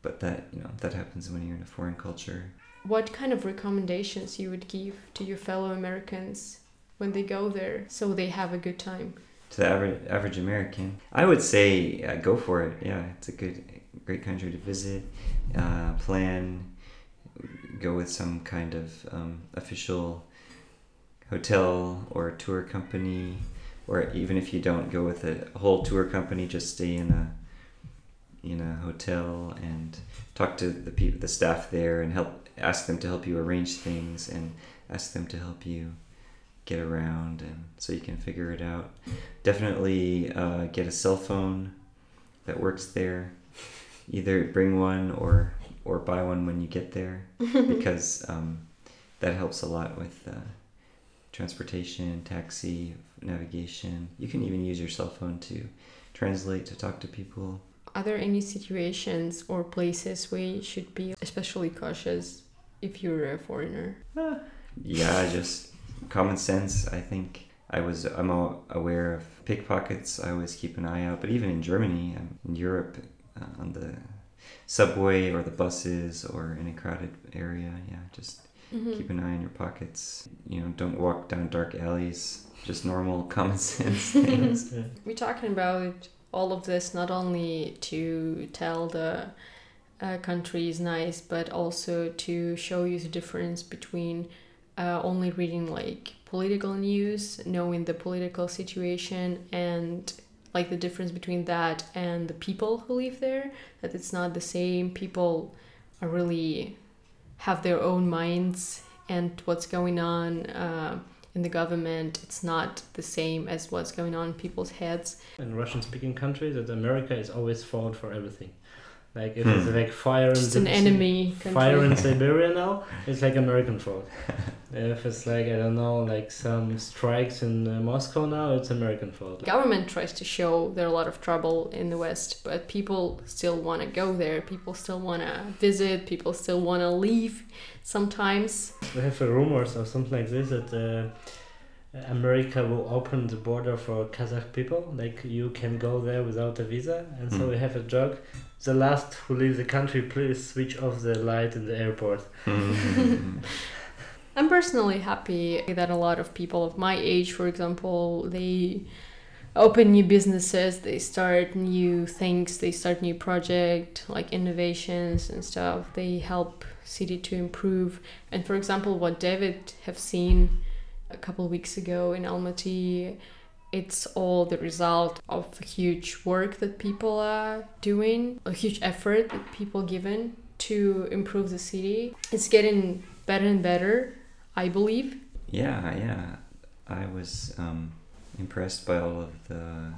[0.03, 2.45] but that you know that happens when you're in a foreign culture.
[2.85, 6.61] What kind of recommendations you would give to your fellow Americans
[6.99, 9.15] when they go there so they have a good time?
[9.51, 12.79] To the average average American, I would say uh, go for it.
[12.85, 13.63] Yeah, it's a good,
[14.07, 15.03] great country to visit.
[15.55, 16.65] Uh, plan,
[17.81, 20.25] go with some kind of um, official
[21.29, 23.39] hotel or tour company,
[23.91, 27.35] or even if you don't go with a whole tour company, just stay in a
[28.43, 29.99] in a hotel and
[30.35, 33.75] talk to the people, the staff there, and help ask them to help you arrange
[33.75, 34.55] things and
[34.89, 35.93] ask them to help you
[36.67, 38.91] get around, and so you can figure it out.
[39.43, 41.73] Definitely uh, get a cell phone
[42.47, 43.33] that works there.
[44.09, 45.53] Either bring one or
[45.85, 48.61] or buy one when you get there because um,
[49.19, 50.47] that helps a lot with uh,
[51.33, 54.09] transportation, taxi, navigation.
[54.19, 55.67] You can even use your cell phone to
[56.15, 57.61] translate to talk to people.
[57.95, 62.43] Are there any situations or places where you should be especially cautious
[62.83, 63.97] if you're a foreigner?
[64.83, 65.73] Yeah, just
[66.09, 66.87] common sense.
[66.89, 68.31] I think I was I'm
[68.71, 70.21] aware of pickpockets.
[70.21, 71.21] I always keep an eye out.
[71.21, 72.97] But even in Germany, um, in Europe,
[73.41, 73.97] uh, on the
[74.67, 78.97] subway or the buses or in a crowded area, yeah, just Mhm.
[78.97, 80.29] keep an eye on your pockets.
[80.49, 82.47] You know, don't walk down dark alleys.
[82.65, 84.73] Just normal common sense things.
[84.73, 84.83] Yeah.
[85.05, 89.27] We're talking about all of this not only to tell the
[90.01, 94.29] uh, country is nice, but also to show you the difference between
[94.79, 100.13] uh, only reading like political news, knowing the political situation, and
[100.55, 103.51] like the difference between that and the people who live there.
[103.83, 104.91] That it's not the same.
[104.91, 105.55] People
[106.01, 106.77] are really
[107.39, 110.47] have their own minds, and what's going on.
[110.47, 111.01] Uh,
[111.35, 115.17] in the government, it's not the same as what's going on in people's heads.
[115.39, 118.51] in Russian speaking countries that America is always fault for everything.
[119.15, 119.51] Like if Hmm.
[119.59, 124.09] it's like fire in an Sib- enemy fire in Siberia now, it's like American fault.
[124.73, 129.11] if it's like I don't know, like some strikes in uh, Moscow now, it's American
[129.11, 129.45] fault.
[129.45, 133.21] Government tries to show there are a lot of trouble in the West, but people
[133.25, 134.41] still want to go there.
[134.43, 136.07] People still want to visit.
[136.07, 137.43] People still want to leave.
[137.91, 138.73] Sometimes.
[138.95, 144.05] We have rumors or something like this that uh, America will open the border for
[144.05, 144.95] Kazakh people.
[144.97, 147.51] Like you can go there without a visa, and so Mm.
[147.51, 148.23] we have a joke.
[148.63, 152.21] The last who leave the country, please switch off the light in the airport.
[152.47, 153.43] Mm.
[154.37, 158.83] I'm personally happy that a lot of people of my age, for example, they
[159.57, 165.93] open new businesses, they start new things, they start new project like innovations and stuff.
[165.95, 168.01] They help city to improve.
[168.33, 170.63] And for example, what David have seen
[171.11, 173.17] a couple weeks ago in Almaty,
[173.73, 179.53] it's all the result of huge work that people are doing, a huge effort that
[179.53, 182.15] people given to improve the city.
[182.33, 184.19] It's getting better and better,
[184.57, 185.21] I believe.
[185.49, 186.37] Yeah, yeah.
[186.89, 187.93] I was um,
[188.39, 189.93] impressed by all of the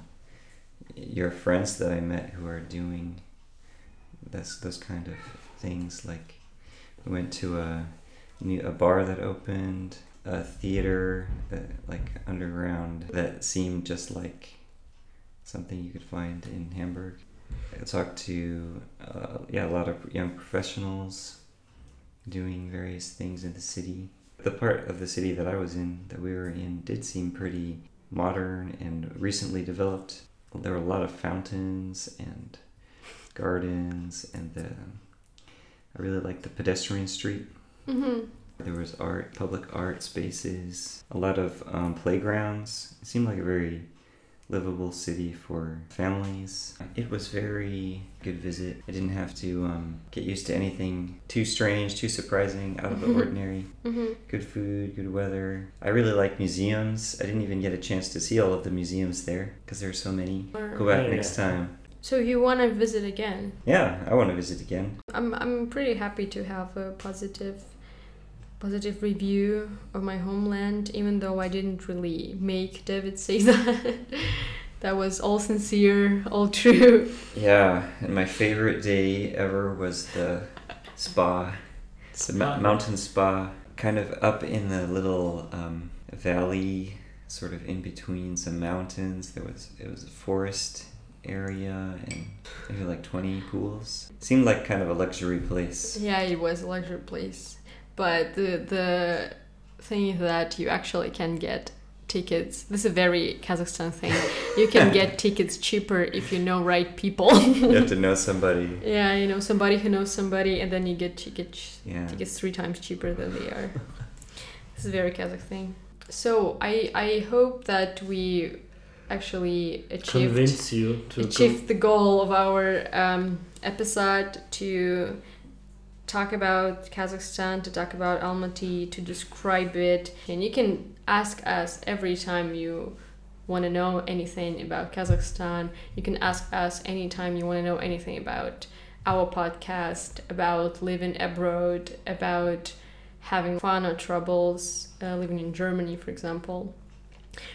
[0.95, 3.22] your friends that I met who are doing
[4.30, 5.14] this those kind of
[5.59, 6.05] things.
[6.05, 6.34] Like
[7.05, 7.87] we went to a
[8.65, 14.55] a bar that opened, a theater that like underground that seemed just like
[15.45, 17.21] something you could find in Hamburg.
[17.81, 21.39] I talked to uh, yeah a lot of young professionals
[22.29, 24.11] doing various things in the city
[24.43, 27.31] the part of the city that I was in, that we were in, did seem
[27.31, 27.79] pretty
[28.11, 30.23] modern and recently developed.
[30.55, 32.59] There were a lot of fountains and
[33.35, 34.71] gardens, and the
[35.99, 37.47] I really liked the pedestrian street.
[37.88, 38.20] Mm-hmm.
[38.61, 42.95] There was art, public art spaces, a lot of um, playgrounds.
[43.03, 43.82] It seemed like a very
[44.49, 46.76] livable city for families.
[46.95, 48.82] It was very good visit.
[48.86, 53.01] I didn't have to um, get used to anything too strange, too surprising, out of
[53.01, 53.16] the Mhm.
[53.16, 53.66] ordinary.
[53.84, 54.07] Mm-hmm.
[54.28, 55.68] Good food, good weather.
[55.80, 57.16] I really like museums.
[57.20, 59.90] I didn't even get a chance to see all of the museums there because there
[59.90, 60.47] are so many.
[60.53, 61.45] Go back Yeah, next yeah.
[61.51, 61.78] time.
[62.03, 63.53] So you want to visit again?
[63.65, 64.99] Yeah, I want to visit again.
[65.15, 67.63] I'm I'm pretty happy to have a positive
[68.59, 73.97] positive review of my homeland even though I didn't really make David say that.
[74.81, 77.11] that was all sincere, all true.
[77.37, 80.43] Yeah, and my favorite day ever was the
[80.97, 81.55] spa,
[82.27, 82.61] the ma- Spa.
[82.61, 86.99] mountain spa, kind of up in the little um, valley,
[87.29, 89.33] sort of in between some mountains.
[89.33, 90.87] There was it was a forest
[91.25, 92.27] area and
[92.68, 94.12] maybe like twenty pools.
[94.20, 95.97] Seemed like kind of a luxury place.
[95.99, 97.59] Yeah, it was a luxury place.
[97.97, 99.35] But the the
[99.81, 101.73] thing is that you actually can get
[102.09, 102.64] tickets.
[102.64, 104.12] This is a very Kazakhstan thing.
[104.57, 107.33] You can get tickets cheaper if you know right people.
[107.41, 108.81] You have to know somebody.
[108.85, 112.07] yeah, you know somebody who knows somebody, and then you get tickets Yeah.
[112.09, 113.70] tickets three times cheaper than they are.
[114.75, 115.75] this is a very Kazakh thing.
[116.11, 118.57] So I I hope that we
[119.11, 125.21] actually achieved Convince you to achieved the goal of our um, episode to
[126.07, 130.15] talk about Kazakhstan, to talk about Almaty, to describe it.
[130.29, 132.97] And you can ask us every time you
[133.47, 135.71] want to know anything about Kazakhstan.
[135.97, 138.67] You can ask us anytime you want to know anything about
[139.07, 142.75] our podcast, about living abroad, about
[143.21, 146.75] having fun or troubles, uh, living in Germany, for example.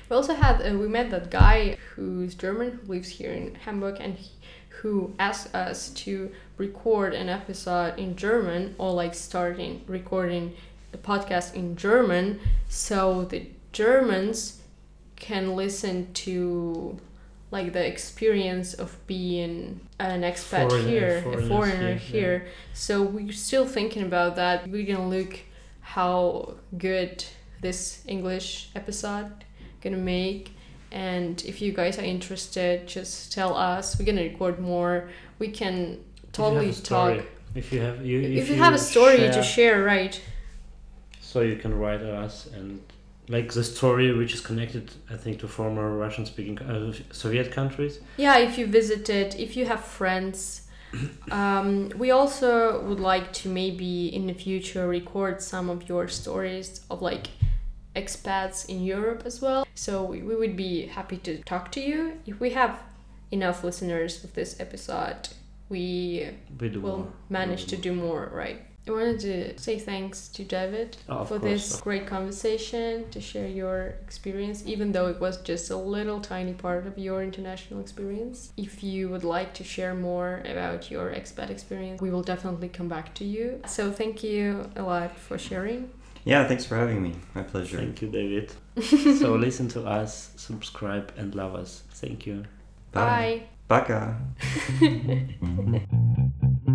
[0.10, 3.98] We also had uh, we met that guy who's German who lives here in Hamburg
[4.00, 4.32] and he,
[4.82, 10.54] who asked us to record an episode in German or like starting recording
[10.92, 14.62] the podcast in German so the Germans
[15.16, 17.00] can listen to
[17.50, 22.48] like the experience of being an expat Foreigner- here, a foreigner here, here.
[22.74, 24.68] So we're still thinking about that.
[24.68, 25.40] We're gonna look
[25.82, 27.24] how good
[27.62, 29.46] this English episode
[29.90, 30.52] gonna make.
[30.92, 33.98] And if you guys are interested just tell us.
[33.98, 35.10] We're gonna record more.
[35.40, 36.00] We can
[36.32, 37.26] totally if you have talk.
[37.56, 40.20] If you have you, if, you, have a story to share right?
[41.22, 42.82] So you can write us and
[43.30, 48.00] like the story which is connected, I think, to former Russian-speaking uh, Soviet countries.
[48.18, 50.64] yeah if you visited if you have friends.
[51.32, 56.80] Um, we also would like to maybe in the future record some of your stories
[56.90, 57.28] of like
[58.02, 59.62] expats in Europe as well.
[59.76, 62.00] So we, we would be happy to talk to you.
[62.26, 62.74] If we have
[63.32, 65.30] enough listeners of this episode,
[65.70, 66.30] we
[66.60, 67.14] We will more.
[67.30, 68.60] manage to do more, right?
[68.88, 73.80] I wanted to say thanks to David Oh, for this great conversation, to share your
[74.06, 78.54] experience, even though it was just a little tiny part of your international experience.
[78.56, 82.88] If you would like to share more about your expat experience, we will definitely come
[82.88, 83.60] back to you.
[83.68, 85.90] So thank you a lot for sharing.
[86.28, 87.16] Yeah, thanks for having me.
[87.34, 87.78] My pleasure.
[87.78, 88.52] Thank you, David.
[88.84, 91.84] so listen to us, subscribe, and love us.
[91.92, 92.44] Thank you.
[92.92, 93.44] Bye.
[93.70, 94.20] Baka.